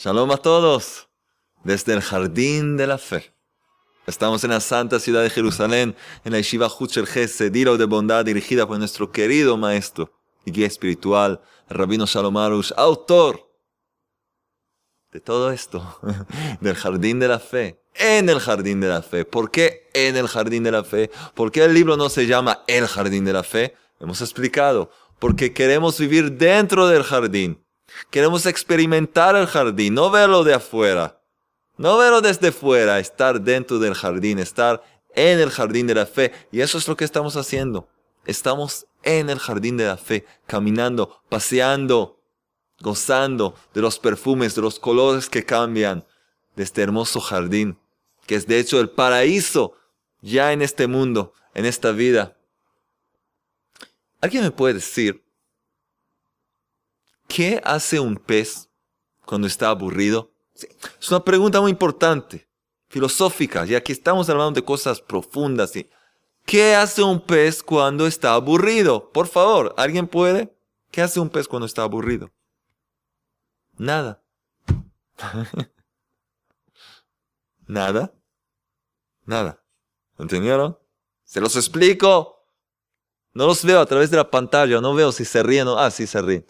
[0.00, 1.08] Shalom a todos
[1.64, 3.34] desde el jardín de la fe.
[4.06, 8.64] Estamos en la santa ciudad de Jerusalén, en la Yeshiva Hucher Gesed, de bondad dirigida
[8.64, 10.12] por nuestro querido maestro
[10.44, 13.50] y guía espiritual, Rabino Shalom Arush, autor
[15.10, 15.98] de todo esto,
[16.60, 19.24] del jardín de la fe, en el jardín de la fe.
[19.24, 21.10] ¿Por qué en el jardín de la fe?
[21.34, 23.74] ¿Por qué el libro no se llama El jardín de la fe?
[23.98, 27.64] Hemos explicado, porque queremos vivir dentro del jardín
[28.10, 31.20] Queremos experimentar el jardín, no verlo de afuera.
[31.76, 34.82] No verlo desde fuera, estar dentro del jardín, estar
[35.14, 36.32] en el jardín de la fe.
[36.50, 37.88] Y eso es lo que estamos haciendo.
[38.26, 42.20] Estamos en el jardín de la fe, caminando, paseando,
[42.80, 46.04] gozando de los perfumes, de los colores que cambian
[46.56, 47.78] de este hermoso jardín,
[48.26, 49.74] que es de hecho el paraíso
[50.20, 52.36] ya en este mundo, en esta vida.
[54.20, 55.24] ¿Alguien me puede decir
[57.28, 58.68] ¿Qué hace un pez
[59.24, 60.32] cuando está aburrido?
[61.00, 62.48] Es una pregunta muy importante,
[62.88, 65.72] filosófica, ya que estamos hablando de cosas profundas.
[66.44, 69.12] ¿Qué hace un pez cuando está aburrido?
[69.12, 70.56] Por favor, ¿alguien puede?
[70.90, 72.32] ¿Qué hace un pez cuando está aburrido?
[73.76, 74.22] Nada.
[77.66, 78.14] Nada.
[79.26, 79.62] Nada.
[80.18, 80.78] ¿Entendieron?
[81.24, 82.46] Se los explico.
[83.34, 85.78] No los veo a través de la pantalla, no veo si se ríen o...
[85.78, 86.46] Ah, sí se ríen.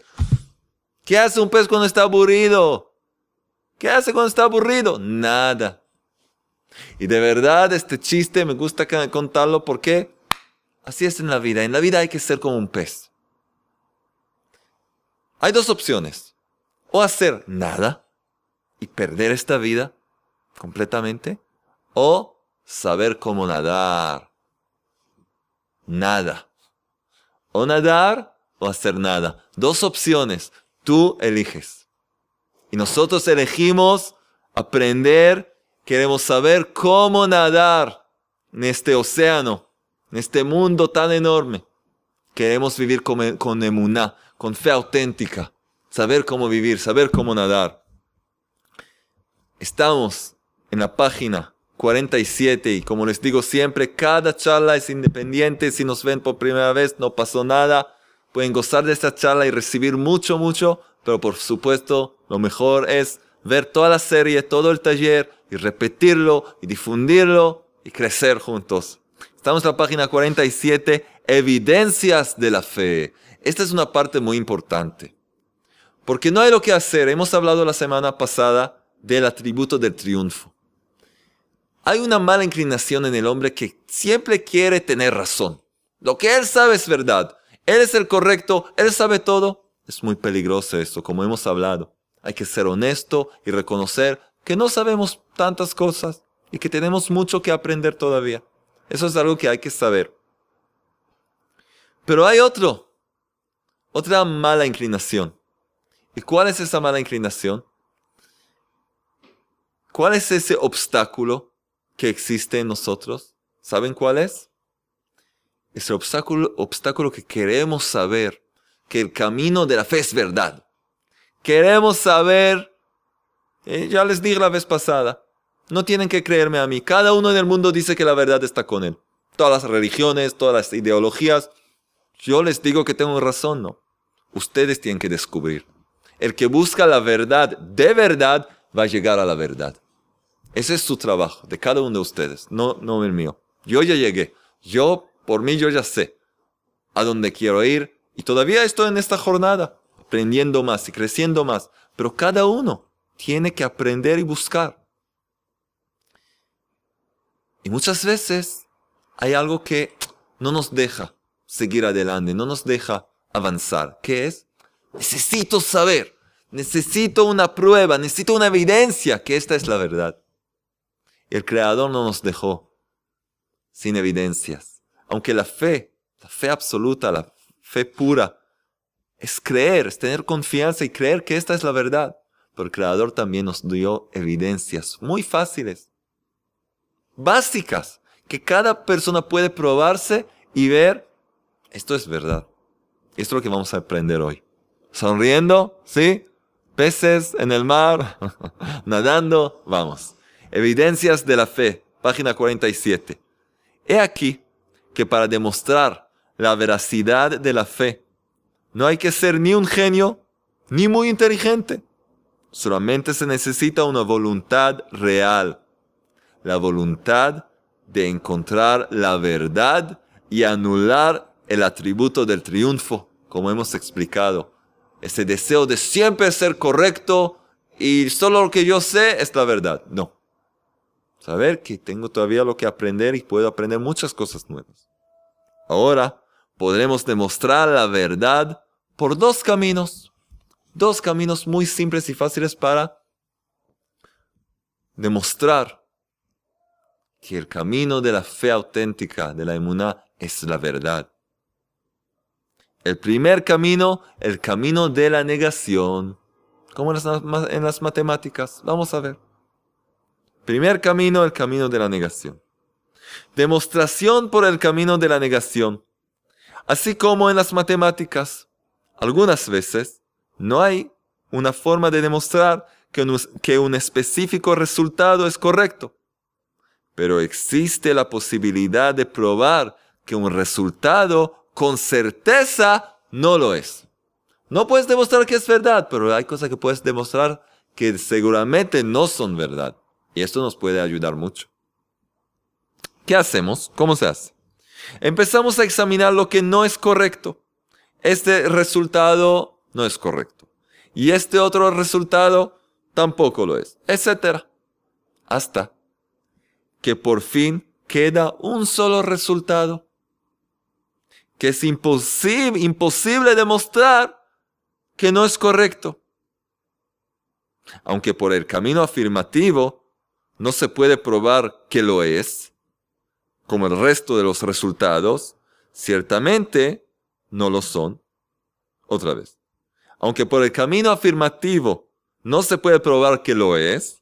[1.09, 2.93] ¿Qué hace un pez cuando está aburrido?
[3.79, 4.99] ¿Qué hace cuando está aburrido?
[4.99, 5.81] Nada.
[6.99, 10.15] Y de verdad este chiste me gusta contarlo porque
[10.83, 11.63] así es en la vida.
[11.63, 13.09] En la vida hay que ser como un pez.
[15.39, 16.35] Hay dos opciones.
[16.91, 18.05] O hacer nada
[18.79, 19.93] y perder esta vida
[20.59, 21.39] completamente.
[21.95, 24.29] O saber cómo nadar.
[25.87, 26.47] Nada.
[27.51, 29.43] O nadar o hacer nada.
[29.55, 30.51] Dos opciones.
[30.89, 31.87] Tú eliges.
[32.71, 34.15] Y nosotros elegimos
[34.55, 35.55] aprender,
[35.85, 38.07] queremos saber cómo nadar
[38.51, 39.69] en este océano,
[40.11, 41.63] en este mundo tan enorme.
[42.33, 45.53] Queremos vivir con, con emuná, con fe auténtica,
[45.91, 47.85] saber cómo vivir, saber cómo nadar.
[49.59, 50.37] Estamos
[50.71, 55.71] en la página 47 y como les digo siempre, cada charla es independiente.
[55.71, 57.95] Si nos ven por primera vez, no pasó nada
[58.31, 63.19] pueden gozar de esta charla y recibir mucho, mucho, pero por supuesto lo mejor es
[63.43, 68.99] ver toda la serie, todo el taller y repetirlo y difundirlo y crecer juntos.
[69.35, 73.13] Estamos en la página 47, evidencias de la fe.
[73.41, 75.15] Esta es una parte muy importante.
[76.05, 77.07] Porque no hay lo que hacer.
[77.07, 80.53] Hemos hablado la semana pasada del atributo del triunfo.
[81.83, 85.61] Hay una mala inclinación en el hombre que siempre quiere tener razón.
[86.01, 87.37] Lo que él sabe es verdad.
[87.69, 89.69] Él es el correcto, Él sabe todo.
[89.85, 91.93] Es muy peligroso esto, como hemos hablado.
[92.23, 97.43] Hay que ser honesto y reconocer que no sabemos tantas cosas y que tenemos mucho
[97.43, 98.43] que aprender todavía.
[98.89, 100.11] Eso es algo que hay que saber.
[102.05, 102.91] Pero hay otro,
[103.91, 105.39] otra mala inclinación.
[106.15, 107.63] ¿Y cuál es esa mala inclinación?
[109.91, 111.53] ¿Cuál es ese obstáculo
[111.97, 113.35] que existe en nosotros?
[113.61, 114.48] ¿Saben cuál es?
[115.79, 118.41] Es el obstáculo, obstáculo que queremos saber
[118.87, 120.65] que el camino de la fe es verdad.
[121.41, 122.71] Queremos saber,
[123.65, 125.23] eh, ya les dije la vez pasada,
[125.69, 128.43] no tienen que creerme a mí, cada uno en el mundo dice que la verdad
[128.43, 128.97] está con él.
[129.35, 131.49] Todas las religiones, todas las ideologías,
[132.19, 133.79] yo les digo que tengo razón, no.
[134.33, 135.65] Ustedes tienen que descubrir.
[136.19, 139.77] El que busca la verdad de verdad va a llegar a la verdad.
[140.53, 143.39] Ese es su trabajo, de cada uno de ustedes, no, no el mío.
[143.65, 144.33] Yo ya llegué.
[144.61, 146.17] Yo por mí yo ya sé
[146.95, 151.69] a dónde quiero ir y todavía estoy en esta jornada, aprendiendo más y creciendo más.
[151.95, 154.83] Pero cada uno tiene que aprender y buscar.
[157.61, 158.65] Y muchas veces
[159.17, 159.95] hay algo que
[160.39, 161.13] no nos deja
[161.45, 163.99] seguir adelante, no nos deja avanzar.
[164.01, 164.47] ¿Qué es?
[164.93, 166.17] Necesito saber,
[166.49, 170.19] necesito una prueba, necesito una evidencia que esta es la verdad.
[171.29, 172.75] El Creador no nos dejó
[173.71, 174.78] sin evidencias.
[175.09, 178.39] Aunque la fe, la fe absoluta, la fe pura,
[179.17, 182.15] es creer, es tener confianza y creer que esta es la verdad.
[182.55, 185.89] Pero el Creador también nos dio evidencias muy fáciles,
[187.15, 191.09] básicas, que cada persona puede probarse y ver,
[191.71, 192.47] esto es verdad.
[193.17, 194.43] Esto es lo que vamos a aprender hoy.
[194.91, 196.27] Sonriendo, ¿sí?
[196.75, 198.17] Peces en el mar,
[198.85, 200.15] nadando, vamos.
[200.51, 203.19] Evidencias de la fe, página 47.
[203.85, 204.41] He aquí
[204.93, 208.05] que para demostrar la veracidad de la fe
[208.73, 210.19] no hay que ser ni un genio
[210.69, 211.81] ni muy inteligente.
[212.51, 215.61] Solamente se necesita una voluntad real.
[216.43, 217.45] La voluntad
[217.87, 219.99] de encontrar la verdad
[220.29, 224.53] y anular el atributo del triunfo, como hemos explicado.
[225.01, 227.39] Ese deseo de siempre ser correcto
[227.79, 229.83] y solo lo que yo sé es la verdad.
[229.89, 230.18] No.
[231.19, 234.89] Saber que tengo todavía lo que aprender y puedo aprender muchas cosas nuevas.
[235.67, 236.23] Ahora
[236.57, 238.63] podremos demostrar la verdad
[238.95, 240.11] por dos caminos.
[240.73, 243.01] Dos caminos muy simples y fáciles para
[244.95, 245.83] demostrar
[247.21, 251.11] que el camino de la fe auténtica, de la emuná, es la verdad.
[252.83, 256.17] El primer camino, el camino de la negación,
[256.73, 258.61] como en las, matemáticas.
[258.63, 259.28] Vamos a ver.
[260.49, 262.41] Primer camino, el camino de la negación.
[263.35, 265.85] Demostración por el camino de la negación.
[266.65, 268.47] Así como en las matemáticas,
[268.97, 270.01] algunas veces
[270.39, 270.91] no hay
[271.29, 272.65] una forma de demostrar
[273.43, 275.95] que un específico resultado es correcto.
[276.95, 283.87] Pero existe la posibilidad de probar que un resultado con certeza no lo es.
[284.49, 287.45] No puedes demostrar que es verdad, pero hay cosas que puedes demostrar
[287.75, 289.75] que seguramente no son verdad.
[290.19, 291.47] Y esto nos puede ayudar mucho.
[293.05, 293.71] ¿Qué hacemos?
[293.73, 294.33] ¿Cómo se hace?
[294.99, 297.41] Empezamos a examinar lo que no es correcto.
[298.01, 300.49] Este resultado no es correcto.
[300.93, 302.59] Y este otro resultado
[302.93, 304.43] tampoco lo es, etc.
[305.25, 305.71] Hasta
[306.81, 309.87] que por fin queda un solo resultado
[311.37, 314.21] que es imposible, imposible demostrar
[314.97, 316.01] que no es correcto.
[317.85, 319.78] Aunque por el camino afirmativo
[320.39, 322.53] no se puede probar que lo es,
[323.45, 325.35] como el resto de los resultados,
[325.73, 326.87] ciertamente
[327.29, 328.01] no lo son.
[328.87, 329.37] Otra vez.
[329.99, 331.89] Aunque por el camino afirmativo
[332.23, 334.01] no se puede probar que lo es,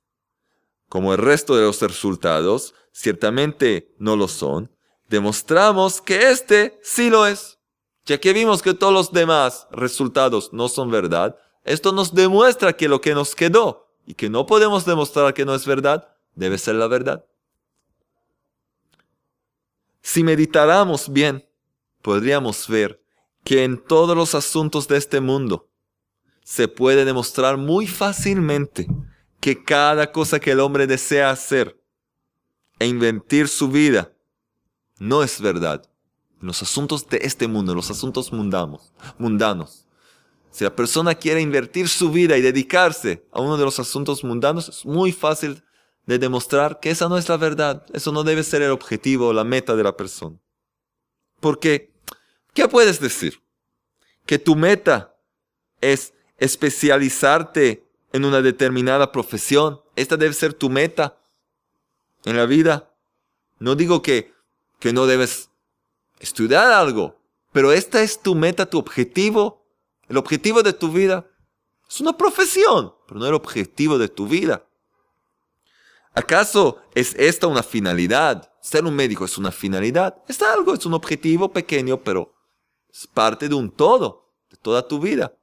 [0.89, 4.71] como el resto de los resultados, ciertamente no lo son,
[5.09, 7.57] demostramos que este sí lo es.
[8.05, 12.87] Ya que vimos que todos los demás resultados no son verdad, esto nos demuestra que
[12.87, 16.07] lo que nos quedó y que no podemos demostrar que no es verdad,
[16.37, 17.25] debe ser la verdad.
[20.01, 21.45] Si meditáramos bien,
[22.01, 23.03] podríamos ver
[23.43, 25.69] que en todos los asuntos de este mundo
[26.43, 28.87] se puede demostrar muy fácilmente
[29.41, 31.81] que cada cosa que el hombre desea hacer
[32.79, 34.13] e inventar su vida
[34.99, 35.83] no es verdad
[36.39, 39.85] en los asuntos de este mundo, los asuntos mundanos, mundanos.
[40.51, 44.69] Si la persona quiere invertir su vida y dedicarse a uno de los asuntos mundanos,
[44.69, 45.63] es muy fácil
[46.07, 47.85] de demostrar que esa no es la verdad.
[47.93, 50.37] Eso no debe ser el objetivo o la meta de la persona.
[51.39, 51.93] Porque,
[52.53, 53.43] ¿qué puedes decir?
[54.25, 55.15] Que tu meta
[55.81, 59.81] es especializarte en una determinada profesión.
[59.95, 61.19] Esta debe ser tu meta
[62.23, 62.95] en la vida.
[63.59, 64.33] No digo que,
[64.79, 65.49] que no debes
[66.19, 67.19] estudiar algo,
[67.51, 69.67] pero esta es tu meta, tu objetivo,
[70.07, 71.29] el objetivo de tu vida.
[71.89, 74.66] Es una profesión, pero no el objetivo de tu vida.
[76.17, 78.51] ¿Acaso es esta una finalidad?
[78.59, 80.17] Ser un médico es una finalidad.
[80.27, 82.33] Es algo, es un objetivo pequeño, pero
[82.89, 85.37] es parte de un todo, de toda tu vida.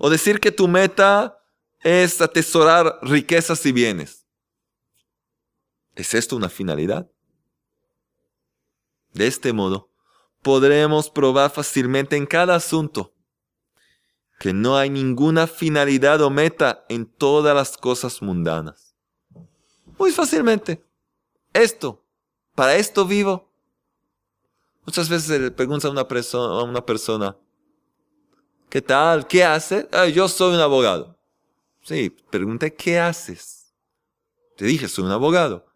[0.00, 1.42] O decir que tu meta
[1.78, 4.26] es atesorar riquezas y bienes.
[5.94, 7.10] ¿Es esto una finalidad?
[9.14, 9.90] De este modo,
[10.42, 13.14] podremos probar fácilmente en cada asunto
[14.38, 18.89] que no hay ninguna finalidad o meta en todas las cosas mundanas.
[20.00, 20.82] Muy fácilmente.
[21.52, 22.02] Esto,
[22.54, 23.52] para esto vivo.
[24.86, 27.36] Muchas veces se le pregunta a una, persona, a una persona,
[28.70, 29.26] ¿qué tal?
[29.26, 29.86] ¿Qué hace?
[29.92, 31.18] Ah, yo soy un abogado.
[31.82, 33.74] Sí, pregunté, ¿qué haces?
[34.56, 35.66] Te dije, soy un abogado.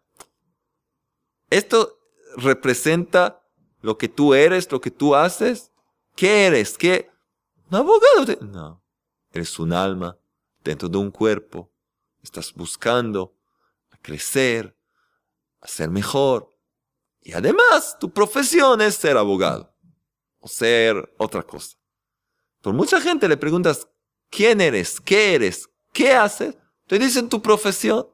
[1.51, 1.99] Esto
[2.35, 3.47] representa
[3.81, 5.71] lo que tú eres, lo que tú haces?
[6.15, 6.79] ¿Qué eres?
[6.79, 7.11] ¿Qué?
[7.69, 8.35] Un abogado.
[8.41, 8.83] No,
[9.31, 10.17] eres un alma
[10.63, 11.71] dentro de un cuerpo.
[12.23, 13.34] Estás buscando
[14.05, 14.77] crecer,
[15.61, 16.55] a ser mejor.
[17.21, 19.75] Y además, tu profesión es ser abogado
[20.39, 21.75] o ser otra cosa.
[22.61, 23.87] Por mucha gente le preguntas,
[24.29, 25.01] ¿quién eres?
[25.01, 25.67] ¿Qué eres?
[25.91, 26.55] ¿Qué haces?
[26.85, 28.07] Te dicen tu profesión.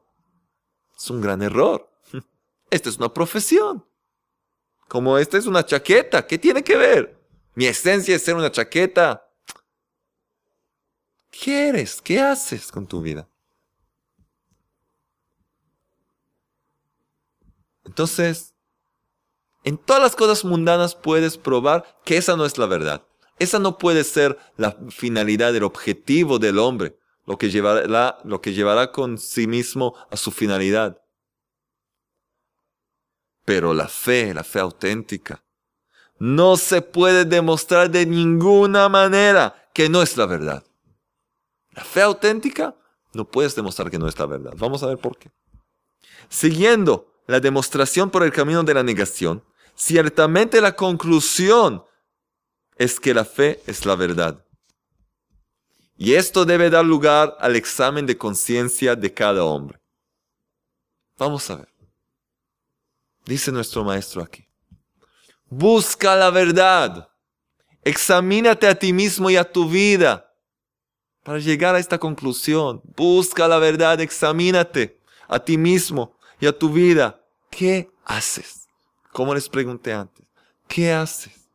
[0.96, 1.90] Es un gran error.
[2.70, 3.86] Esta es una profesión.
[4.88, 7.18] Como esta es una chaqueta, ¿qué tiene que ver?
[7.54, 9.26] Mi esencia es ser una chaqueta.
[11.30, 12.02] ¿Qué eres?
[12.02, 13.26] ¿Qué haces con tu vida?
[17.92, 18.54] Entonces,
[19.64, 23.06] en todas las cosas mundanas puedes probar que esa no es la verdad.
[23.38, 26.96] Esa no puede ser la finalidad, el objetivo del hombre.
[27.26, 31.02] lo que llevará, lo que llevará con sí mismo a su finalidad.
[33.44, 35.44] Pero la fe, la fe auténtica,
[36.18, 40.64] no se puede demostrar de ninguna manera que no es la verdad.
[41.72, 42.74] La fe auténtica
[43.12, 44.54] no puedes demostrar que no es la verdad.
[44.56, 45.30] Vamos a ver por qué.
[46.30, 51.84] Siguiendo la demostración por el camino de la negación, ciertamente la conclusión
[52.76, 54.44] es que la fe es la verdad.
[55.96, 59.78] Y esto debe dar lugar al examen de conciencia de cada hombre.
[61.16, 61.68] Vamos a ver.
[63.24, 64.48] Dice nuestro maestro aquí.
[65.48, 67.08] Busca la verdad.
[67.84, 70.32] Examínate a ti mismo y a tu vida
[71.22, 72.80] para llegar a esta conclusión.
[72.96, 77.24] Busca la verdad, examínate a ti mismo y a tu vida.
[77.50, 78.66] ¿Qué haces?
[79.12, 80.26] Como les pregunté antes.
[80.66, 81.48] ¿Qué haces?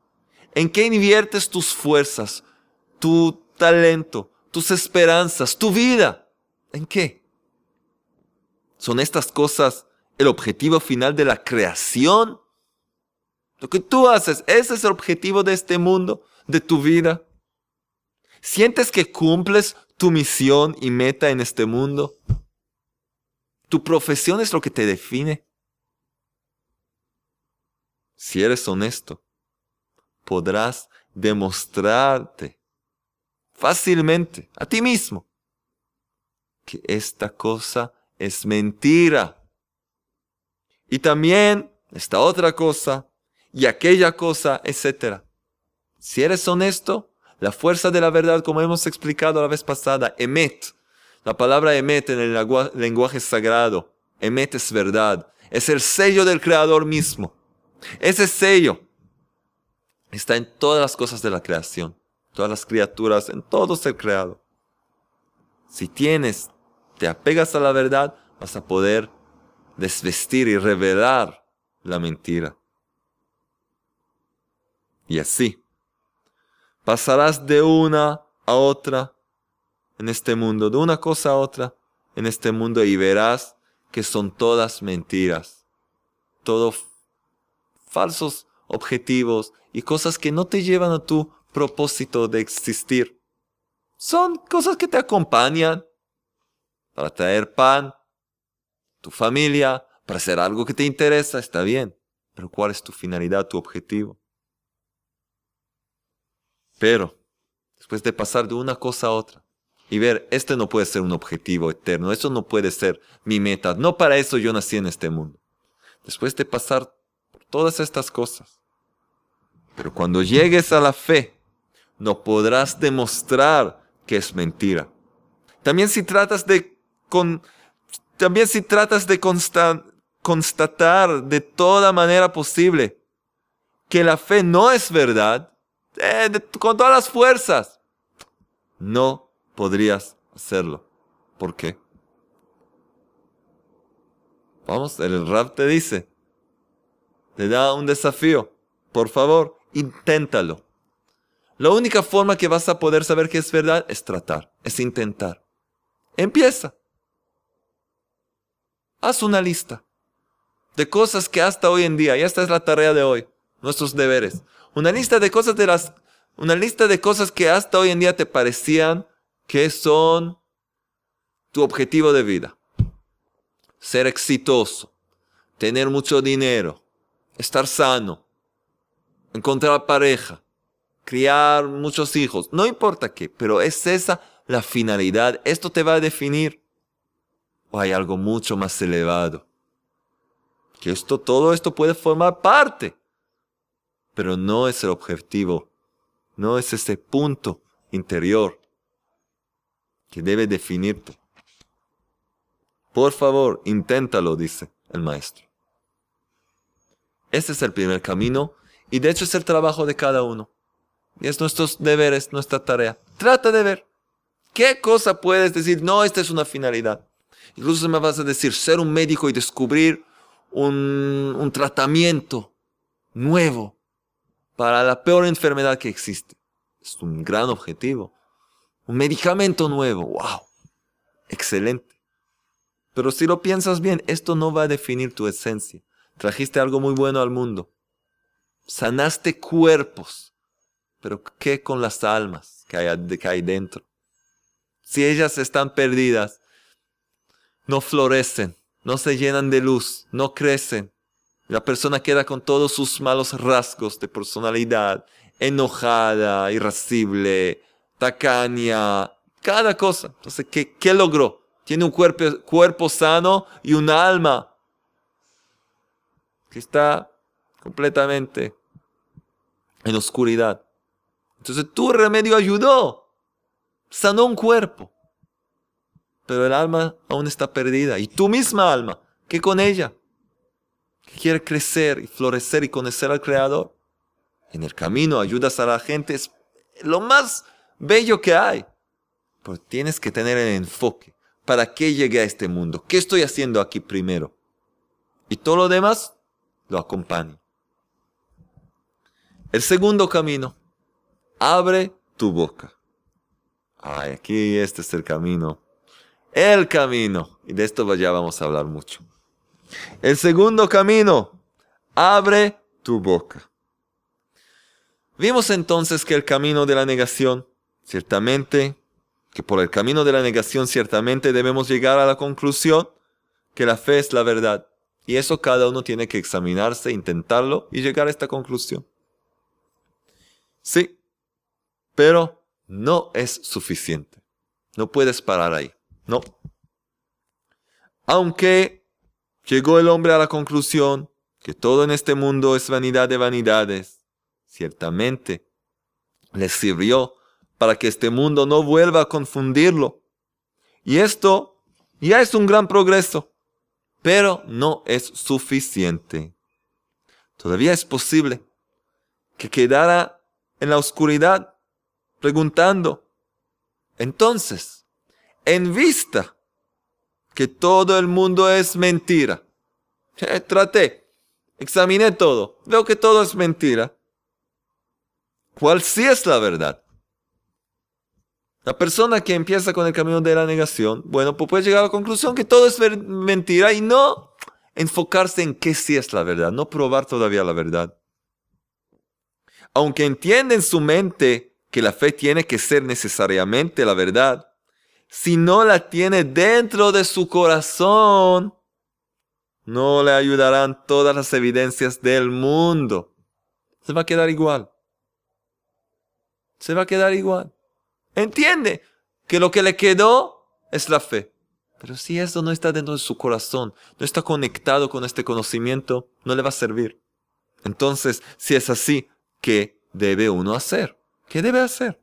[0.56, 2.42] ¿En qué inviertes tus fuerzas,
[2.98, 6.30] tu talento, tus esperanzas, tu vida?
[6.72, 7.22] ¿En qué?
[8.78, 9.86] ¿Son estas cosas
[10.18, 12.40] el objetivo final de la creación?
[13.60, 17.24] Lo que tú haces, ese es el objetivo de este mundo, de tu vida.
[18.40, 22.16] ¿Sientes que cumples tu misión y meta en este mundo?
[23.70, 25.46] ¿Tu profesión es lo que te define?
[28.16, 29.24] Si eres honesto,
[30.24, 32.60] podrás demostrarte
[33.54, 35.28] fácilmente a ti mismo
[36.66, 39.42] que esta cosa es mentira.
[40.90, 43.10] Y también esta otra cosa
[43.54, 45.22] y aquella cosa, etc.
[45.98, 50.77] Si eres honesto, la fuerza de la verdad, como hemos explicado la vez pasada, emet.
[51.28, 52.34] La palabra emet en el
[52.74, 57.36] lenguaje sagrado, emet es verdad, es el sello del Creador mismo.
[58.00, 58.80] Ese sello
[60.10, 61.98] está en todas las cosas de la creación,
[62.32, 64.42] todas las criaturas, en todo ser creado.
[65.68, 66.50] Si tienes,
[66.98, 69.10] te apegas a la verdad, vas a poder
[69.76, 71.44] desvestir y revelar
[71.84, 72.56] la mentira.
[75.10, 75.62] Y así,
[76.86, 79.17] pasarás de una a otra
[79.98, 81.76] en este mundo, de una cosa a otra
[82.16, 83.56] en este mundo y verás
[83.92, 85.66] que son todas mentiras,
[86.44, 86.88] todos
[87.88, 93.22] falsos objetivos y cosas que no te llevan a tu propósito de existir.
[93.98, 95.86] Son cosas que te acompañan
[96.94, 97.94] para traer pan,
[99.02, 101.96] tu familia, para hacer algo que te interesa, está bien.
[102.34, 104.20] Pero ¿cuál es tu finalidad, tu objetivo?
[106.80, 107.18] Pero,
[107.76, 109.47] después de pasar de una cosa a otra
[109.90, 113.74] y ver, este no puede ser un objetivo eterno, eso no puede ser mi meta,
[113.76, 115.40] no para eso yo nací en este mundo.
[116.06, 116.94] Después de pasar
[117.32, 118.60] por todas estas cosas,
[119.76, 121.40] pero cuando llegues a la fe,
[121.98, 124.90] no podrás demostrar que es mentira.
[125.64, 126.78] También si tratas de,
[127.10, 127.42] con,
[128.18, 129.20] también si tratas de
[130.22, 133.02] constatar de toda manera posible
[133.90, 135.54] que la fe no es verdad,
[135.98, 136.30] eh,
[136.60, 137.80] con todas las fuerzas.
[138.80, 139.27] No
[139.58, 140.88] podrías hacerlo.
[141.40, 141.78] ¿Por qué?
[144.68, 146.08] Vamos, el rap te dice,
[147.36, 148.54] te da un desafío.
[148.92, 150.64] Por favor, inténtalo.
[151.58, 155.44] La única forma que vas a poder saber que es verdad es tratar, es intentar.
[156.16, 156.76] Empieza.
[159.02, 159.84] Haz una lista
[160.76, 163.28] de cosas que hasta hoy en día, y esta es la tarea de hoy,
[163.62, 164.44] nuestros deberes.
[164.76, 165.94] Una lista de cosas de las,
[166.36, 169.08] una lista de cosas que hasta hoy en día te parecían
[169.48, 170.38] que son
[171.52, 172.58] tu objetivo de vida.
[173.80, 174.94] Ser exitoso,
[175.58, 176.84] tener mucho dinero,
[177.38, 178.26] estar sano,
[179.34, 180.44] encontrar pareja,
[181.06, 185.42] criar muchos hijos, no importa qué, pero es esa la finalidad.
[185.46, 186.62] Esto te va a definir.
[187.72, 189.46] O hay algo mucho más elevado.
[190.80, 192.96] Que esto, todo esto puede formar parte
[194.18, 195.70] pero no es el objetivo,
[196.36, 197.62] no es ese punto
[197.92, 198.60] interior
[200.10, 201.18] que debe definirte.
[202.94, 205.46] Por favor, inténtalo, dice el maestro.
[207.32, 208.54] Este es el primer camino
[208.90, 210.50] y de hecho es el trabajo de cada uno.
[211.20, 212.98] Y es nuestros deberes, nuestra tarea.
[213.18, 213.88] Trata de ver
[214.54, 217.06] qué cosa puedes decir, no, esta es una finalidad.
[217.56, 220.04] Incluso me vas a decir, ser un médico y descubrir
[220.52, 222.54] un, un tratamiento
[223.14, 223.76] nuevo
[224.56, 226.36] para la peor enfermedad que existe.
[226.82, 228.14] Es un gran objetivo.
[228.88, 230.06] Un medicamento nuevo.
[230.06, 230.42] ¡Wow!
[231.30, 231.96] Excelente.
[232.94, 235.82] Pero si lo piensas bien, esto no va a definir tu esencia.
[236.18, 237.72] Trajiste algo muy bueno al mundo.
[238.66, 240.34] Sanaste cuerpos.
[241.00, 243.88] Pero ¿qué con las almas que hay, que hay dentro?
[244.88, 246.40] si ellas están perdidas,
[247.66, 250.94] no florecen, no se llenan de luz, no crecen.
[251.50, 255.06] La persona queda con todos sus malos rasgos de personalidad,
[255.40, 257.62] enojada, irascible,
[257.98, 259.12] tacaña,
[259.42, 260.08] cada cosa.
[260.08, 261.42] Entonces, ¿qué, qué logró?
[261.64, 264.54] Tiene un cuerpo, cuerpo sano y un alma
[266.50, 267.12] que está
[267.62, 268.56] completamente
[269.84, 270.64] en oscuridad.
[271.38, 273.14] Entonces tu remedio ayudó,
[273.90, 274.92] sanó un cuerpo,
[276.26, 278.00] pero el alma aún está perdida.
[278.00, 279.94] Y tu misma alma, ¿qué con ella?
[281.22, 283.76] Quiere crecer y florecer y conocer al Creador.
[284.52, 286.32] En el camino ayudas a la gente, es
[286.82, 287.46] lo más
[287.78, 288.66] bello que hay.
[289.44, 291.14] Pero tienes que tener el enfoque.
[291.46, 292.84] ¿Para qué llegué a este mundo?
[292.88, 294.36] ¿Qué estoy haciendo aquí primero?
[295.30, 296.14] Y todo lo demás
[296.68, 297.40] lo acompaña.
[299.52, 300.58] El segundo camino,
[301.40, 302.74] abre tu boca.
[303.80, 305.62] Ay, aquí este es el camino.
[306.34, 307.40] El camino.
[307.48, 309.00] Y de esto ya vamos a hablar mucho.
[310.02, 311.32] El segundo camino,
[311.96, 313.50] abre tu boca.
[315.18, 317.48] Vimos entonces que el camino de la negación,
[317.88, 318.76] ciertamente,
[319.32, 322.90] que por el camino de la negación ciertamente debemos llegar a la conclusión
[323.54, 324.68] que la fe es la verdad.
[325.06, 328.86] Y eso cada uno tiene que examinarse, intentarlo y llegar a esta conclusión.
[330.62, 331.00] Sí,
[331.96, 334.20] pero no es suficiente.
[334.76, 335.72] No puedes parar ahí.
[336.06, 336.20] No.
[338.06, 338.86] Aunque
[339.46, 344.02] llegó el hombre a la conclusión que todo en este mundo es vanidad de vanidades,
[344.46, 345.48] ciertamente
[346.34, 347.17] le sirvió
[347.58, 350.02] para que este mundo no vuelva a confundirlo.
[350.84, 351.64] Y esto
[352.00, 353.34] ya es un gran progreso,
[354.02, 356.34] pero no es suficiente.
[357.36, 358.44] Todavía es posible
[359.38, 360.22] que quedara
[360.60, 361.56] en la oscuridad,
[362.20, 363.10] preguntando.
[363.98, 364.86] Entonces,
[365.46, 366.36] en vista
[367.34, 369.44] que todo el mundo es mentira,
[370.18, 371.08] eh, traté,
[371.58, 373.96] examiné todo, veo que todo es mentira.
[375.54, 376.84] ¿Cuál sí es la verdad?
[378.68, 381.84] La persona que empieza con el camino de la negación, bueno, pues puede llegar a
[381.84, 384.34] la conclusión que todo es mentira y no
[384.76, 387.98] enfocarse en qué sí es la verdad, no probar todavía la verdad
[389.78, 394.52] aunque entiende en su mente que la fe tiene que ser necesariamente la verdad,
[395.08, 398.56] si no la tiene dentro de su corazón,
[399.66, 403.14] no le ayudarán todas las evidencias del mundo.
[403.82, 404.72] Se va a quedar igual.
[406.58, 407.54] Se va a quedar igual.
[408.18, 408.82] Entiende
[409.28, 411.32] que lo que le quedó es la fe.
[411.80, 416.10] Pero si eso no está dentro de su corazón, no está conectado con este conocimiento,
[416.24, 417.00] no le va a servir.
[417.64, 419.08] Entonces, si es así,
[419.40, 421.00] ¿qué debe uno hacer?
[421.30, 422.02] ¿Qué debe hacer?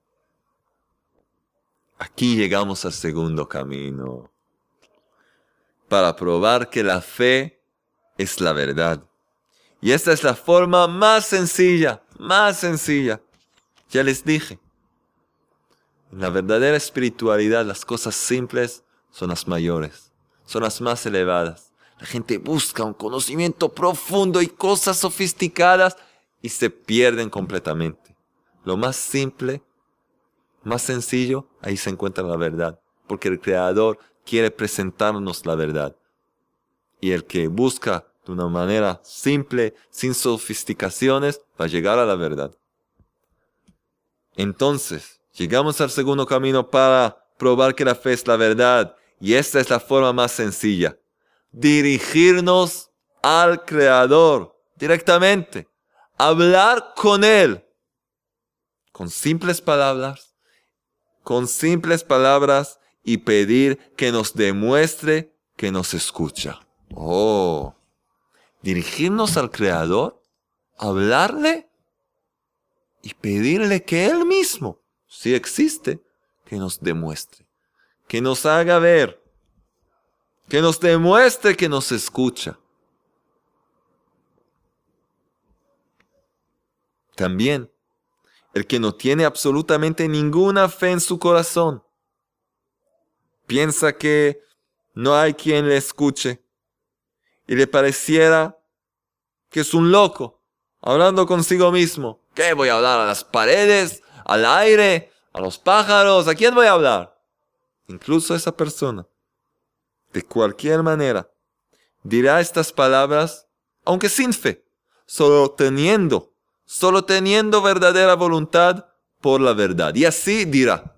[1.98, 4.31] Aquí llegamos al segundo camino.
[5.88, 7.61] Para probar que la fe
[8.16, 9.03] es la verdad.
[9.81, 13.20] Y esta es la forma más sencilla, más sencilla.
[13.90, 14.61] Ya les dije.
[16.12, 20.12] En la verdadera espiritualidad las cosas simples son las mayores,
[20.45, 21.73] son las más elevadas.
[21.99, 25.97] La gente busca un conocimiento profundo y cosas sofisticadas
[26.43, 28.17] y se pierden completamente.
[28.64, 29.62] Lo más simple,
[30.62, 35.97] más sencillo, ahí se encuentra la verdad, porque el Creador quiere presentarnos la verdad.
[37.01, 42.14] Y el que busca de una manera simple, sin sofisticaciones, va a llegar a la
[42.14, 42.57] verdad.
[44.37, 48.97] Entonces, llegamos al segundo camino para probar que la fe es la verdad.
[49.20, 50.99] Y esta es la forma más sencilla.
[51.53, 52.90] Dirigirnos
[53.23, 55.68] al Creador directamente
[56.16, 57.64] hablar con Él
[58.92, 60.37] con simples palabras,
[61.25, 66.61] con simples palabras y pedir que nos demuestre que nos escucha.
[66.94, 67.75] Oh,
[68.62, 70.23] dirigirnos al Creador,
[70.79, 71.68] hablarle
[73.03, 74.81] y pedirle que Él mismo,
[75.14, 76.00] si existe,
[76.44, 77.46] que nos demuestre,
[78.09, 79.22] que nos haga ver,
[80.48, 82.59] que nos demuestre que nos escucha.
[87.14, 87.70] También,
[88.55, 91.83] el que no tiene absolutamente ninguna fe en su corazón,
[93.46, 94.42] piensa que
[94.94, 96.44] no hay quien le escuche
[97.46, 98.59] y le pareciera
[99.48, 100.42] que es un loco,
[100.83, 102.20] hablando consigo mismo.
[102.35, 103.00] ¿Qué voy a hablar?
[103.00, 104.04] ¿A las paredes?
[104.24, 105.10] ¿Al aire?
[105.32, 106.28] ¿A los pájaros?
[106.28, 107.18] ¿A quién voy a hablar?
[107.88, 109.06] Incluso esa persona,
[110.12, 111.28] de cualquier manera,
[112.02, 113.46] dirá estas palabras,
[113.84, 114.64] aunque sin fe,
[115.06, 116.34] solo teniendo
[116.64, 118.87] solo teniendo verdadera voluntad
[119.20, 119.94] por la verdad.
[119.94, 120.96] Y así dirá.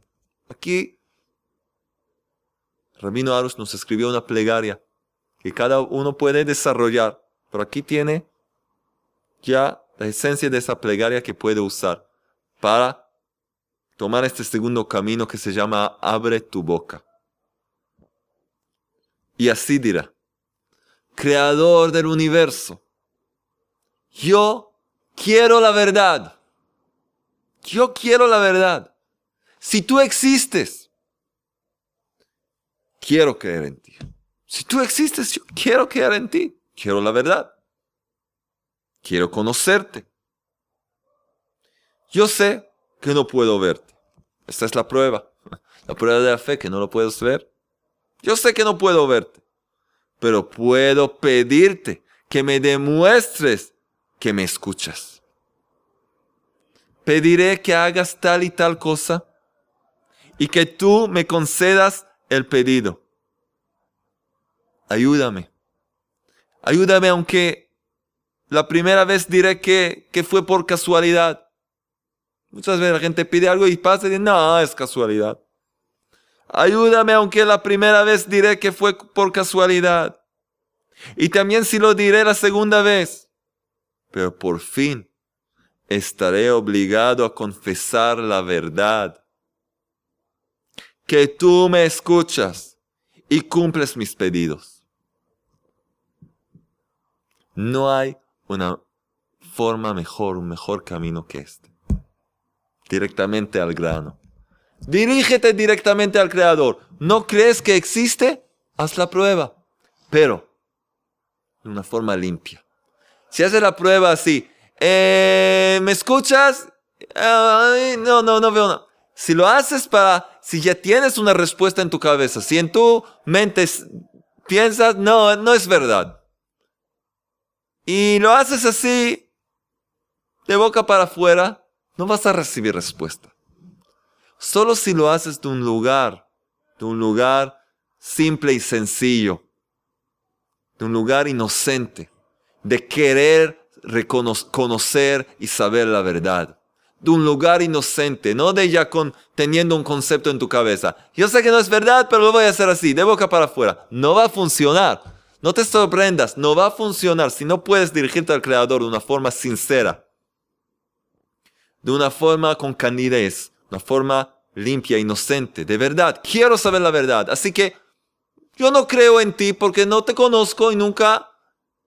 [0.48, 0.98] Aquí
[2.98, 4.80] Rabino Arush nos escribió una plegaria
[5.38, 8.26] que cada uno puede desarrollar, pero aquí tiene
[9.42, 12.08] ya la esencia de esa plegaria que puede usar
[12.60, 13.06] para
[13.96, 17.02] tomar este segundo camino que se llama abre tu boca.
[19.38, 20.12] Y así dirá,
[21.14, 22.82] creador del universo,
[24.11, 24.72] yo
[25.14, 26.38] quiero la verdad.
[27.62, 28.94] Yo quiero la verdad.
[29.59, 30.90] Si tú existes,
[33.00, 33.96] quiero creer en ti.
[34.46, 36.59] Si tú existes, yo quiero creer en ti.
[36.74, 37.52] Quiero la verdad.
[39.02, 40.06] Quiero conocerte.
[42.11, 43.94] Yo sé que no puedo verte.
[44.46, 45.30] Esta es la prueba.
[45.87, 47.52] La prueba de la fe, que no lo puedes ver.
[48.22, 49.40] Yo sé que no puedo verte,
[50.18, 53.74] pero puedo pedirte que me demuestres
[54.18, 55.22] que me escuchas.
[57.04, 59.24] Pediré que hagas tal y tal cosa
[60.38, 63.02] y que tú me concedas el pedido.
[64.88, 65.50] Ayúdame.
[66.62, 67.70] Ayúdame aunque
[68.48, 71.45] la primera vez diré que, que fue por casualidad.
[72.57, 75.38] Muchas veces la gente pide algo y pasa y dice, no, es casualidad.
[76.49, 80.19] Ayúdame aunque la primera vez diré que fue por casualidad.
[81.19, 83.29] Y también si lo diré la segunda vez.
[84.11, 85.07] Pero por fin
[85.87, 89.23] estaré obligado a confesar la verdad.
[91.05, 92.79] Que tú me escuchas
[93.29, 94.83] y cumples mis pedidos.
[97.55, 98.16] No hay
[98.47, 98.81] una
[99.42, 101.75] forma mejor, un mejor camino que este.
[102.88, 104.18] Directamente al grano.
[104.81, 106.81] Dirígete directamente al Creador.
[106.99, 108.44] ¿No crees que existe?
[108.77, 109.55] Haz la prueba.
[110.11, 110.46] Pero
[111.66, 112.64] de una forma limpia.
[113.29, 116.68] Si haces la prueba así, eh, ¿me escuchas?
[117.14, 118.87] no, no, no veo nada.
[119.14, 123.03] Si lo haces para, si ya tienes una respuesta en tu cabeza, si en tu
[123.25, 123.64] mente
[124.46, 126.20] piensas, no, no es verdad.
[127.85, 129.33] Y lo haces así,
[130.46, 131.65] de boca para afuera,
[131.96, 133.32] no vas a recibir respuesta.
[134.38, 136.28] Solo si lo haces de un lugar,
[136.78, 137.59] de un lugar
[137.98, 139.42] simple y sencillo,
[140.78, 142.11] de un lugar inocente,
[142.62, 146.59] de querer reconocer y saber la verdad.
[147.00, 150.96] De un lugar inocente, no de ya con, teniendo un concepto en tu cabeza.
[151.14, 153.44] Yo sé que no es verdad, pero lo voy a hacer así, de boca para
[153.46, 153.87] afuera.
[153.90, 155.02] No va a funcionar.
[155.42, 159.00] No te sorprendas, no va a funcionar si no puedes dirigirte al Creador de una
[159.00, 160.06] forma sincera,
[161.87, 166.20] de una forma con candidez, una forma limpia, inocente, de verdad.
[166.20, 167.31] Quiero saber la verdad.
[167.31, 167.77] Así que
[168.57, 171.31] yo no creo en ti porque no te conozco y nunca,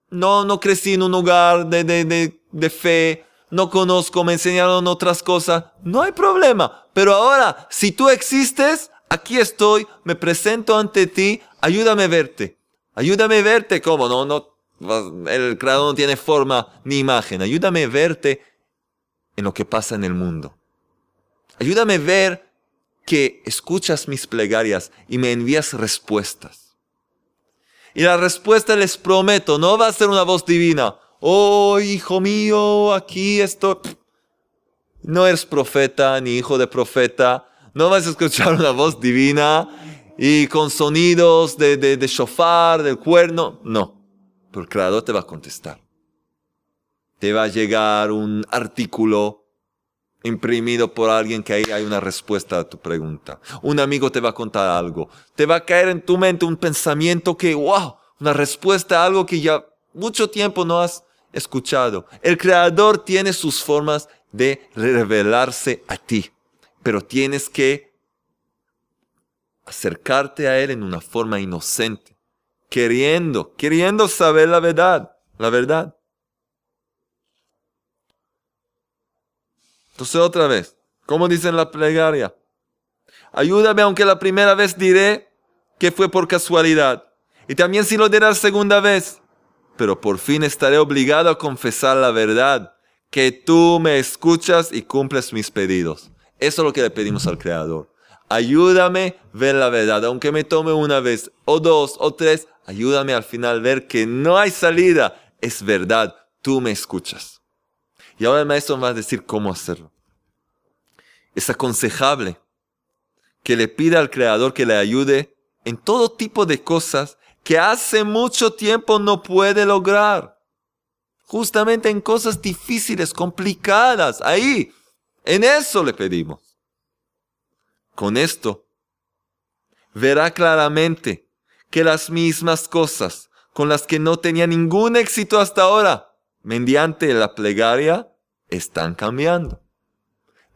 [0.08, 3.26] no, no crecí en un lugar de, de, de, de fe.
[3.50, 5.64] No conozco, me enseñaron otras cosas.
[5.82, 6.86] No hay problema.
[6.94, 12.56] Pero ahora, si tú existes, aquí estoy, me presento ante ti, ayúdame a verte.
[12.94, 17.42] Ayúdame a verte como no, no, el creador no tiene forma ni imagen.
[17.42, 18.49] Ayúdame a verte
[19.36, 20.54] en lo que pasa en el mundo.
[21.58, 22.50] Ayúdame a ver
[23.04, 26.76] que escuchas mis plegarias y me envías respuestas.
[27.94, 30.96] Y la respuesta les prometo, no va a ser una voz divina.
[31.20, 33.76] Oh, hijo mío, aquí estoy.
[35.02, 37.46] No eres profeta ni hijo de profeta.
[37.74, 39.68] No vas a escuchar una voz divina
[40.16, 43.60] y con sonidos de, de, de shofar, del cuerno.
[43.64, 44.00] No.
[44.50, 45.80] Pero el creador te va a contestar.
[47.20, 49.46] Te va a llegar un artículo
[50.22, 53.40] imprimido por alguien que ahí hay una respuesta a tu pregunta.
[53.62, 55.08] Un amigo te va a contar algo.
[55.34, 59.26] Te va a caer en tu mente un pensamiento que, wow, una respuesta a algo
[59.26, 62.06] que ya mucho tiempo no has escuchado.
[62.22, 66.30] El creador tiene sus formas de revelarse a ti,
[66.82, 67.92] pero tienes que
[69.66, 72.16] acercarte a él en una forma inocente,
[72.68, 75.96] queriendo, queriendo saber la verdad, la verdad.
[80.00, 82.34] Entonces otra vez, ¿cómo dice en la plegaria?
[83.34, 85.28] Ayúdame aunque la primera vez diré
[85.78, 87.04] que fue por casualidad.
[87.46, 89.20] Y también si lo diré la segunda vez.
[89.76, 92.72] Pero por fin estaré obligado a confesar la verdad,
[93.10, 96.10] que tú me escuchas y cumples mis pedidos.
[96.38, 97.92] Eso es lo que le pedimos al Creador.
[98.30, 103.12] Ayúdame a ver la verdad, aunque me tome una vez, o dos, o tres, ayúdame
[103.12, 105.34] al final ver que no hay salida.
[105.42, 107.39] Es verdad, tú me escuchas.
[108.20, 109.90] Y ahora el maestro va a decir cómo hacerlo.
[111.34, 112.38] Es aconsejable
[113.42, 118.04] que le pida al Creador que le ayude en todo tipo de cosas que hace
[118.04, 120.38] mucho tiempo no puede lograr.
[121.22, 124.20] Justamente en cosas difíciles, complicadas.
[124.20, 124.70] Ahí,
[125.24, 126.58] en eso le pedimos.
[127.94, 128.66] Con esto,
[129.94, 131.26] verá claramente
[131.70, 137.34] que las mismas cosas con las que no tenía ningún éxito hasta ahora, mediante la
[137.34, 138.09] plegaria,
[138.50, 139.60] están cambiando.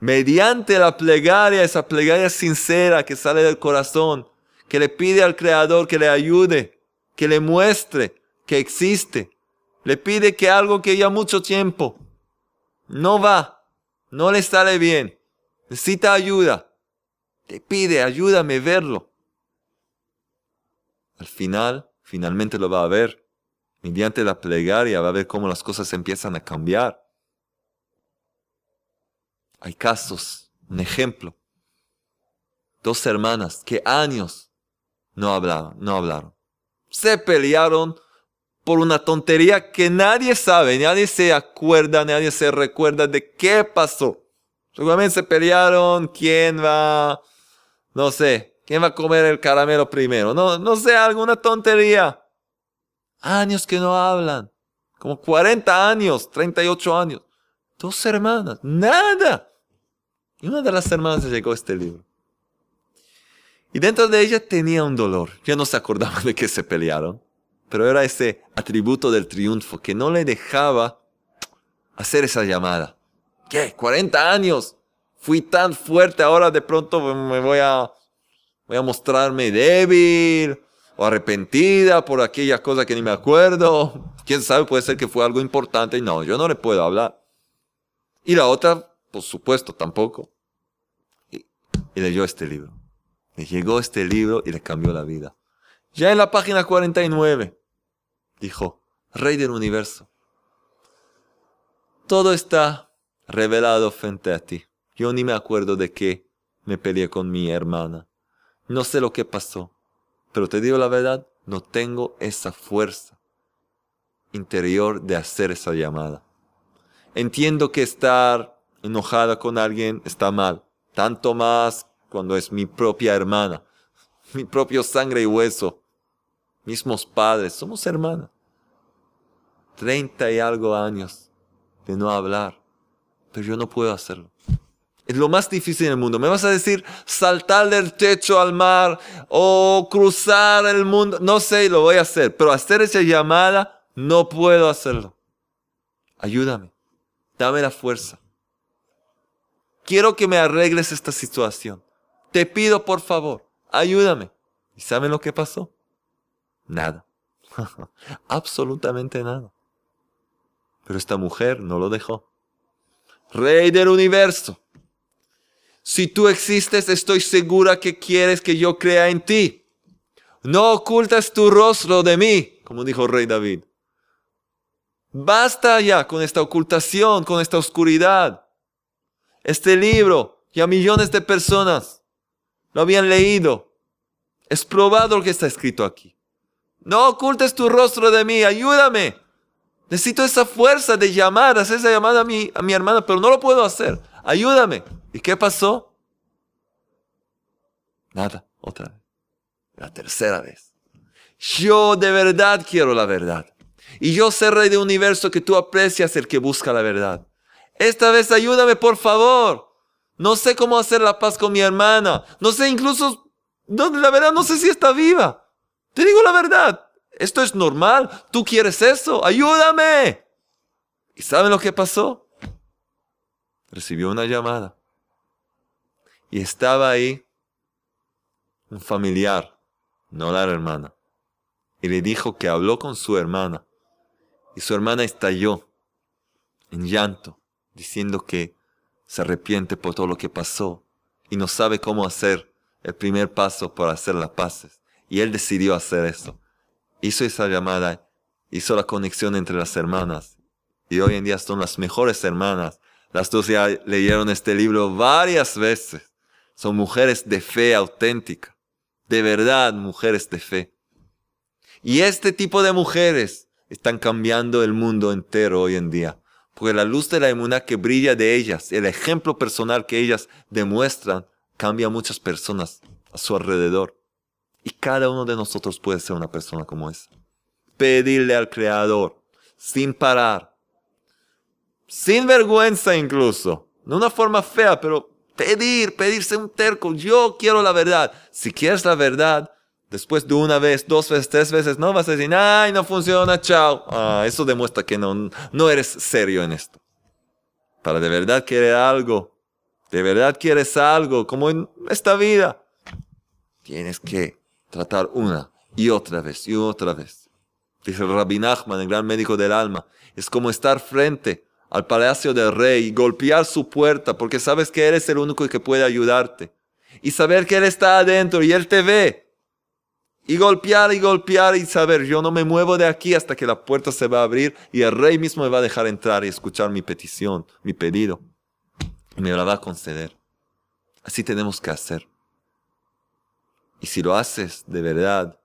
[0.00, 4.28] Mediante la plegaria, esa plegaria sincera que sale del corazón,
[4.68, 6.80] que le pide al Creador que le ayude,
[7.16, 9.30] que le muestre que existe.
[9.85, 11.98] Le pide que algo que ya mucho tiempo
[12.88, 13.66] no va,
[14.11, 15.18] no le sale bien,
[15.68, 16.70] necesita ayuda.
[17.46, 19.12] Te pide, ayúdame a verlo.
[21.18, 23.26] Al final, finalmente lo va a ver.
[23.83, 27.03] Mediante la plegaria va a ver cómo las cosas empiezan a cambiar.
[29.64, 31.35] Hay casos, un ejemplo.
[32.83, 34.50] Dos hermanas que años
[35.14, 36.35] no hablaban, no hablaron.
[36.90, 37.98] Se pelearon
[38.62, 44.22] por una tontería que nadie sabe, nadie se acuerda, nadie se recuerda de qué pasó.
[44.74, 47.22] Seguramente se pelearon quién va,
[47.94, 50.35] no sé, quién va a comer el caramelo primero.
[50.35, 52.22] No, no sé, alguna tontería.
[53.22, 54.53] Años que no hablan.
[54.98, 57.22] Como 40 años, 38 años.
[57.79, 59.53] Dos hermanas, nada.
[60.44, 62.04] Y una de las hermanas llegó este libro.
[63.72, 65.30] Y dentro de ella tenía un dolor.
[65.46, 67.18] Ya no se acordaba de que se pelearon.
[67.70, 71.00] Pero era ese atributo del triunfo que no le dejaba
[71.96, 72.94] hacer esa llamada.
[73.48, 73.72] ¿Qué?
[73.74, 74.76] 40 años.
[75.16, 77.90] Fui tan fuerte, ahora de pronto me voy a,
[78.66, 80.61] voy a mostrarme débil
[80.98, 84.12] o arrepentida por aquella cosa que ni me acuerdo.
[84.26, 87.18] Quién sabe, puede ser que fue algo importante no, yo no le puedo hablar.
[88.26, 90.33] Y la otra, por supuesto, tampoco
[91.94, 92.72] y leyó este libro.
[93.37, 95.35] Le llegó este libro y le cambió la vida.
[95.92, 97.59] Ya en la página 49
[98.40, 100.09] dijo, Rey del universo,
[102.07, 102.90] todo está
[103.28, 104.64] revelado frente a ti.
[104.96, 106.28] Yo ni me acuerdo de qué
[106.64, 108.07] me peleé con mi hermana.
[108.68, 109.70] No sé lo que pasó,
[110.33, 113.18] pero te digo la verdad, no tengo esa fuerza
[114.33, 116.24] interior de hacer esa llamada.
[117.14, 123.62] Entiendo que estar enojada con alguien está mal, tanto más cuando es mi propia hermana,
[124.33, 125.83] mi propio sangre y hueso,
[126.64, 128.30] mismos padres, somos hermanas.
[129.76, 131.30] Treinta y algo años
[131.87, 132.59] de no hablar,
[133.33, 134.30] pero yo no puedo hacerlo.
[135.07, 136.18] Es lo más difícil del mundo.
[136.18, 141.18] Me vas a decir saltar del techo al mar o cruzar el mundo.
[141.20, 142.35] No sé, lo voy a hacer.
[142.35, 145.14] Pero hacer esa llamada, no puedo hacerlo.
[146.18, 146.72] Ayúdame.
[147.37, 148.18] Dame la fuerza.
[149.84, 151.82] Quiero que me arregles esta situación.
[152.32, 154.30] Te pido por favor, ayúdame.
[154.74, 155.72] ¿Y saben lo que pasó?
[156.66, 157.04] Nada.
[158.28, 159.52] Absolutamente nada.
[160.84, 162.28] Pero esta mujer no lo dejó.
[163.32, 164.60] Rey del universo.
[165.82, 169.66] Si tú existes, estoy segura que quieres que yo crea en ti.
[170.42, 173.64] No ocultas tu rostro de mí, como dijo el rey David.
[175.12, 178.43] Basta ya con esta ocultación, con esta oscuridad.
[179.44, 182.02] Este libro, ya millones de personas
[182.72, 183.72] lo habían leído.
[184.48, 186.16] Es probado lo que está escrito aquí.
[186.80, 189.16] No ocultes tu rostro de mí, ayúdame.
[189.90, 193.30] Necesito esa fuerza de llamar, hacer esa llamada a mi, a mi hermana, pero no
[193.30, 194.00] lo puedo hacer.
[194.24, 194.83] Ayúdame.
[195.12, 195.94] ¿Y qué pasó?
[198.12, 199.02] Nada, otra vez.
[199.76, 200.72] La tercera vez.
[201.38, 203.46] Yo de verdad quiero la verdad.
[204.00, 207.26] Y yo sé, Rey del Universo, que tú aprecias el que busca la verdad.
[207.74, 209.72] Esta vez ayúdame, por favor.
[210.16, 212.24] No sé cómo hacer la paz con mi hermana.
[212.40, 213.30] No sé incluso,
[213.66, 215.48] la verdad no sé si está viva.
[215.92, 216.88] Te digo la verdad.
[217.12, 218.10] Esto es normal.
[218.30, 219.24] Tú quieres eso.
[219.24, 220.24] Ayúdame.
[221.14, 222.28] ¿Y saben lo que pasó?
[223.70, 224.76] Recibió una llamada.
[226.30, 227.24] Y estaba ahí
[228.70, 229.56] un familiar,
[230.10, 230.94] no la hermana.
[231.80, 233.64] Y le dijo que habló con su hermana.
[234.56, 235.68] Y su hermana estalló
[236.70, 237.43] en llanto
[237.74, 238.54] diciendo que
[239.06, 240.84] se arrepiente por todo lo que pasó
[241.30, 244.80] y no sabe cómo hacer el primer paso para hacer las paces.
[245.08, 246.40] Y él decidió hacer eso.
[247.00, 248.08] Hizo esa llamada,
[248.50, 250.38] hizo la conexión entre las hermanas.
[250.88, 252.80] Y hoy en día son las mejores hermanas.
[253.12, 256.12] Las dos ya leyeron este libro varias veces.
[256.54, 258.56] Son mujeres de fe auténtica.
[259.08, 260.74] De verdad, mujeres de fe.
[261.82, 266.18] Y este tipo de mujeres están cambiando el mundo entero hoy en día.
[266.54, 270.28] Porque la luz de la inmunidad que brilla de ellas, el ejemplo personal que ellas
[270.50, 272.80] demuestran, cambia a muchas personas
[273.12, 273.96] a su alrededor.
[274.62, 277.10] Y cada uno de nosotros puede ser una persona como esa.
[277.76, 279.20] Pedirle al Creador,
[279.56, 280.56] sin parar,
[281.86, 286.94] sin vergüenza incluso, de una forma fea, pero Pedir, pedirse un terco.
[286.94, 288.12] Yo quiero la verdad.
[288.30, 289.50] Si quieres la verdad,
[289.90, 293.40] después de una vez, dos veces, tres veces, no vas a decir, ay, no funciona,
[293.40, 293.84] chao.
[293.88, 296.80] Ah, eso demuestra que no, no eres serio en esto.
[297.82, 299.34] Para de verdad querer algo,
[299.90, 302.62] de verdad quieres algo, como en esta vida,
[303.62, 304.38] tienes que
[304.70, 307.28] tratar una y otra vez y otra vez.
[307.84, 312.32] Dice el Rabbi Nachman, el gran médico del alma, es como estar frente al palacio
[312.32, 316.52] del rey y golpear su puerta porque sabes que eres el único que puede ayudarte.
[317.02, 319.23] Y saber que Él está adentro y Él te ve.
[320.26, 323.64] Y golpear y golpear y saber, yo no me muevo de aquí hasta que la
[323.64, 326.28] puerta se va a abrir y el rey mismo me va a dejar entrar y
[326.28, 328.20] escuchar mi petición, mi pedido.
[329.16, 330.16] Y me la va a conceder.
[331.02, 332.08] Así tenemos que hacer.
[333.80, 335.37] Y si lo haces de verdad, de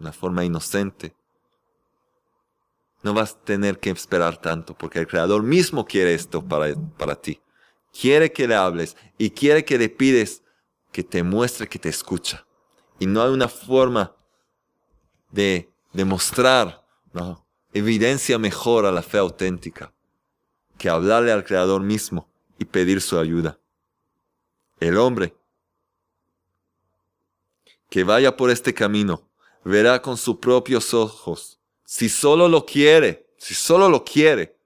[0.00, 1.14] una forma inocente,
[3.02, 7.14] no vas a tener que esperar tanto, porque el Creador mismo quiere esto para, para
[7.14, 7.40] ti.
[7.98, 10.42] Quiere que le hables y quiere que le pides
[10.92, 12.46] que te muestre que te escucha.
[12.98, 14.14] Y no hay una forma
[15.30, 17.46] de demostrar ¿no?
[17.72, 19.92] evidencia mejor a la fe auténtica
[20.78, 22.28] que hablarle al Creador mismo
[22.58, 23.58] y pedir su ayuda.
[24.80, 25.34] El hombre
[27.88, 29.28] que vaya por este camino
[29.64, 34.58] verá con sus propios ojos, si solo lo quiere, si solo lo quiere,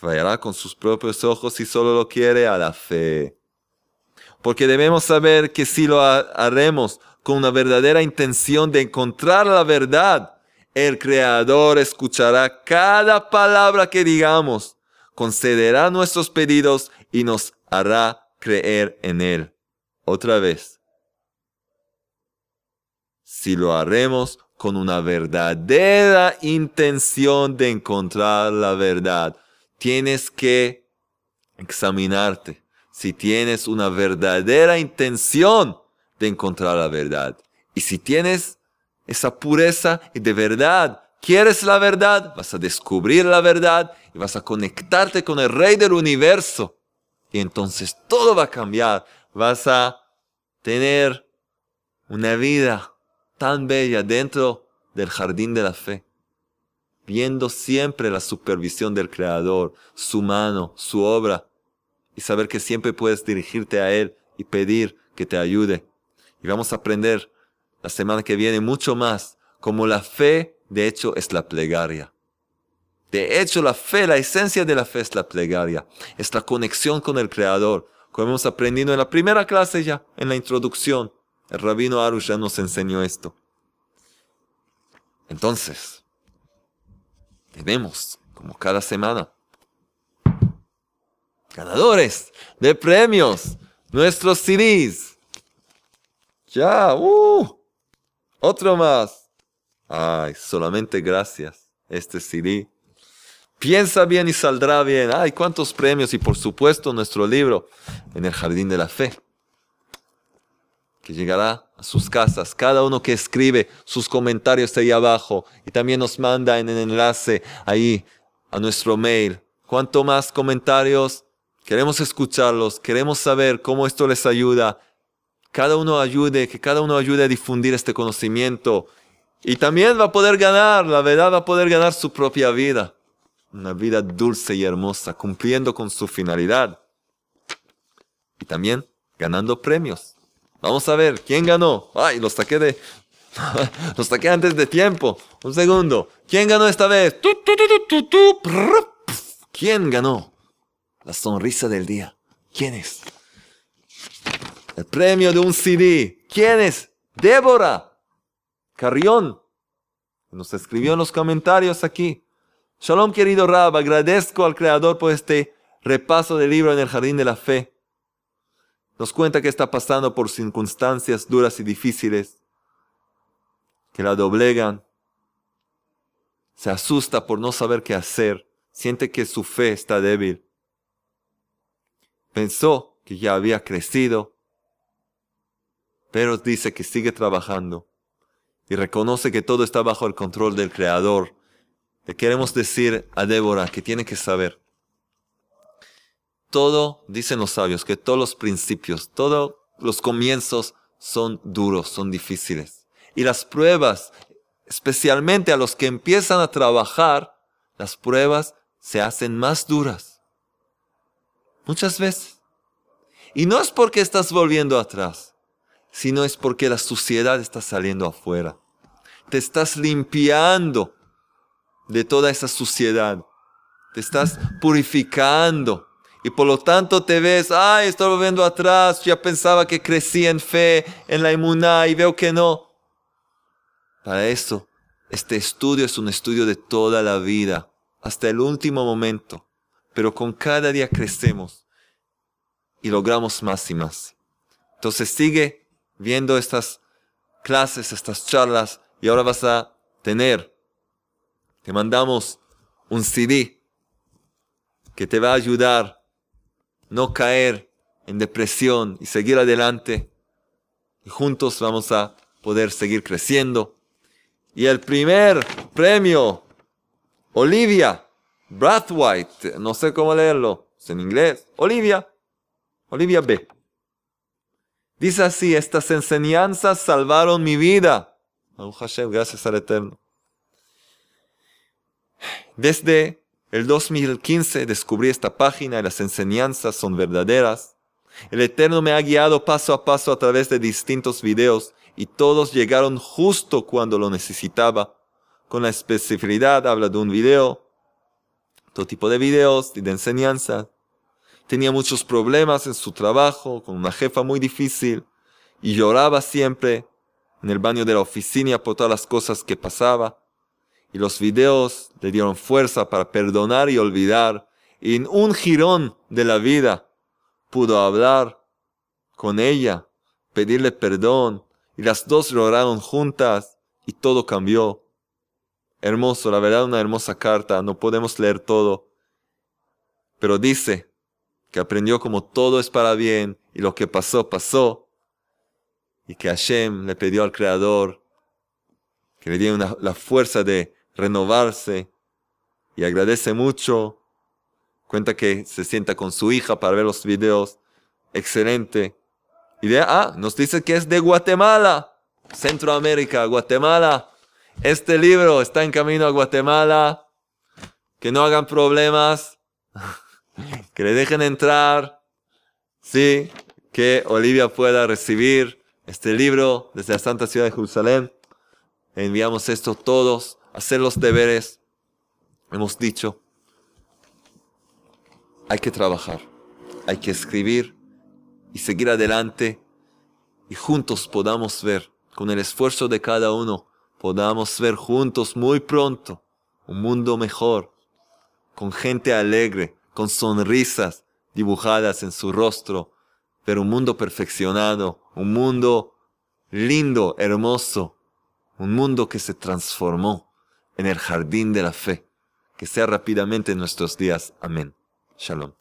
[0.00, 3.38] verá con sus propios ojos si solo lo quiere a la fe
[4.42, 10.34] porque debemos saber que si lo haremos con una verdadera intención de encontrar la verdad,
[10.74, 14.76] el Creador escuchará cada palabra que digamos,
[15.14, 19.54] concederá nuestros pedidos y nos hará creer en Él.
[20.04, 20.80] Otra vez,
[23.22, 29.36] si lo haremos con una verdadera intención de encontrar la verdad,
[29.78, 30.88] tienes que
[31.56, 32.61] examinarte
[32.92, 35.78] si tienes una verdadera intención
[36.18, 37.36] de encontrar la verdad.
[37.74, 38.58] Y si tienes
[39.06, 44.36] esa pureza y de verdad quieres la verdad, vas a descubrir la verdad y vas
[44.36, 46.76] a conectarte con el Rey del universo.
[47.30, 49.06] Y entonces todo va a cambiar.
[49.32, 49.96] Vas a
[50.60, 51.26] tener
[52.08, 52.92] una vida
[53.38, 56.04] tan bella dentro del jardín de la fe,
[57.06, 61.46] viendo siempre la supervisión del Creador, su mano, su obra,
[62.14, 65.84] y saber que siempre puedes dirigirte a Él y pedir que te ayude.
[66.42, 67.30] Y vamos a aprender
[67.82, 72.12] la semana que viene mucho más como la fe, de hecho, es la plegaria.
[73.10, 77.00] De hecho, la fe, la esencia de la fe es la plegaria, es la conexión
[77.00, 81.12] con el Creador, como hemos aprendido en la primera clase ya, en la introducción.
[81.50, 83.36] El rabino Arush ya nos enseñó esto.
[85.28, 86.04] Entonces,
[87.52, 89.30] tenemos, como cada semana,
[91.54, 93.56] ganadores de premios,
[93.90, 95.16] nuestros CDs.
[96.48, 97.58] Ya, uh,
[98.40, 99.30] otro más.
[99.88, 102.68] Ay, solamente gracias, este CD.
[103.58, 105.10] Piensa bien y saldrá bien.
[105.14, 107.68] Ay, cuántos premios y por supuesto nuestro libro
[108.14, 109.12] en el Jardín de la Fe,
[111.02, 112.54] que llegará a sus casas.
[112.54, 117.42] Cada uno que escribe sus comentarios ahí abajo y también nos manda en el enlace
[117.64, 118.04] ahí
[118.50, 119.40] a nuestro mail.
[119.66, 121.24] Cuanto más comentarios,
[121.64, 124.80] Queremos escucharlos, queremos saber cómo esto les ayuda.
[125.52, 128.86] Cada uno ayude, que cada uno ayude a difundir este conocimiento.
[129.44, 132.94] Y también va a poder ganar, la verdad va a poder ganar su propia vida.
[133.52, 136.80] Una vida dulce y hermosa, cumpliendo con su finalidad.
[138.40, 138.84] Y también
[139.18, 140.14] ganando premios.
[140.60, 141.90] Vamos a ver, ¿quién ganó?
[141.94, 142.78] Ay, los saqué de...
[143.96, 145.18] los saqué antes de tiempo.
[145.44, 146.08] Un segundo.
[146.26, 147.16] ¿Quién ganó esta vez?
[149.52, 150.31] ¿Quién ganó?
[151.04, 152.16] La sonrisa del día.
[152.54, 153.02] ¿Quién es?
[154.76, 156.24] El premio de un CD.
[156.28, 156.90] ¿Quién es?
[157.14, 157.98] Débora
[158.76, 159.40] Carrión.
[160.30, 162.24] Nos escribió en los comentarios aquí.
[162.80, 167.24] Shalom querido Rab, agradezco al Creador por este repaso del libro en el Jardín de
[167.24, 167.72] la Fe.
[168.98, 172.38] Nos cuenta que está pasando por circunstancias duras y difíciles,
[173.92, 174.84] que la doblegan,
[176.54, 180.44] se asusta por no saber qué hacer, siente que su fe está débil.
[182.32, 184.36] Pensó que ya había crecido,
[186.10, 187.88] pero dice que sigue trabajando
[188.68, 191.34] y reconoce que todo está bajo el control del Creador.
[192.04, 194.60] Le queremos decir a Débora que tiene que saber.
[196.50, 202.86] Todo, dicen los sabios, que todos los principios, todos los comienzos son duros, son difíciles.
[203.14, 204.12] Y las pruebas,
[204.66, 207.34] especialmente a los que empiezan a trabajar,
[207.78, 210.11] las pruebas se hacen más duras.
[211.64, 212.40] Muchas veces.
[213.34, 215.34] Y no es porque estás volviendo atrás,
[215.90, 218.56] sino es porque la suciedad está saliendo afuera.
[219.30, 220.94] Te estás limpiando
[221.88, 223.24] de toda esa suciedad.
[223.94, 225.88] Te estás purificando.
[226.24, 230.38] Y por lo tanto te ves, ay, estoy volviendo atrás, ya pensaba que crecí en
[230.38, 232.70] fe, en la inmunidad y veo que no.
[234.04, 234.68] Para eso,
[235.10, 239.46] este estudio es un estudio de toda la vida, hasta el último momento.
[239.94, 241.66] Pero con cada día crecemos
[242.80, 244.14] y logramos más y más.
[244.74, 245.66] Entonces sigue
[245.98, 246.80] viendo estas
[247.44, 250.54] clases, estas charlas, y ahora vas a tener,
[251.62, 252.40] te mandamos
[252.88, 253.60] un CD
[254.94, 256.02] que te va a ayudar
[256.88, 257.70] no caer
[258.06, 260.10] en depresión y seguir adelante.
[261.04, 263.78] Y juntos vamos a poder seguir creciendo.
[264.54, 266.44] Y el primer premio,
[267.32, 268.06] Olivia
[268.54, 272.06] Brathwaite, no sé cómo leerlo, es en inglés, Olivia,
[272.90, 273.48] Olivia B.
[274.98, 278.18] Dice así, estas enseñanzas salvaron mi vida.
[279.10, 279.98] gracias al Eterno.
[282.56, 287.76] Desde el 2015 descubrí esta página y las enseñanzas son verdaderas.
[288.30, 292.52] El Eterno me ha guiado paso a paso a través de distintos videos y todos
[292.52, 294.94] llegaron justo cuando lo necesitaba.
[295.48, 297.71] Con la especificidad habla de un video,
[298.72, 300.66] todo tipo de videos y de enseñanzas.
[301.46, 305.04] Tenía muchos problemas en su trabajo, con una jefa muy difícil,
[305.60, 306.86] y lloraba siempre
[307.42, 310.22] en el baño de la oficina por todas las cosas que pasaba
[310.92, 314.48] y los videos le dieron fuerza para perdonar y olvidar.
[314.80, 316.88] Y en un jirón de la vida
[317.50, 318.44] pudo hablar
[319.16, 319.88] con ella,
[320.32, 321.44] pedirle perdón,
[321.76, 324.81] y las dos lograron juntas y todo cambió.
[325.82, 328.88] Hermoso, la verdad, una hermosa carta, no podemos leer todo,
[330.18, 330.90] pero dice
[331.50, 334.88] que aprendió como todo es para bien y lo que pasó, pasó,
[336.06, 338.02] y que Hashem le pidió al Creador
[339.22, 341.88] que le diera la fuerza de renovarse
[342.74, 344.00] y agradece mucho.
[344.88, 347.58] Cuenta que se sienta con su hija para ver los videos.
[348.12, 348.96] Excelente.
[349.62, 351.96] Y de, ah, nos dice que es de Guatemala,
[352.34, 354.11] Centroamérica, Guatemala.
[354.62, 357.08] Este libro está en camino a Guatemala.
[357.98, 359.38] Que no hagan problemas.
[360.74, 362.02] que le dejen entrar.
[362.82, 363.30] Sí,
[363.72, 368.12] que Olivia pueda recibir este libro desde la Santa Ciudad de Jerusalén.
[368.94, 371.60] Enviamos esto todos hacer los deberes,
[372.50, 373.20] hemos dicho,
[375.48, 376.20] hay que trabajar,
[376.86, 377.74] hay que escribir
[378.52, 379.60] y seguir adelante
[380.48, 383.66] y juntos podamos ver, con el esfuerzo de cada uno,
[384.02, 386.24] podamos ver juntos muy pronto
[386.66, 387.72] un mundo mejor,
[388.56, 392.90] con gente alegre, con sonrisas dibujadas en su rostro,
[393.44, 395.94] pero un mundo perfeccionado, un mundo
[396.50, 397.96] lindo, hermoso,
[398.58, 400.32] un mundo que se transformó
[400.76, 402.04] en el jardín de la fe.
[402.56, 404.34] Que sea rápidamente en nuestros días.
[404.40, 404.74] Amén.
[405.16, 405.52] Shalom.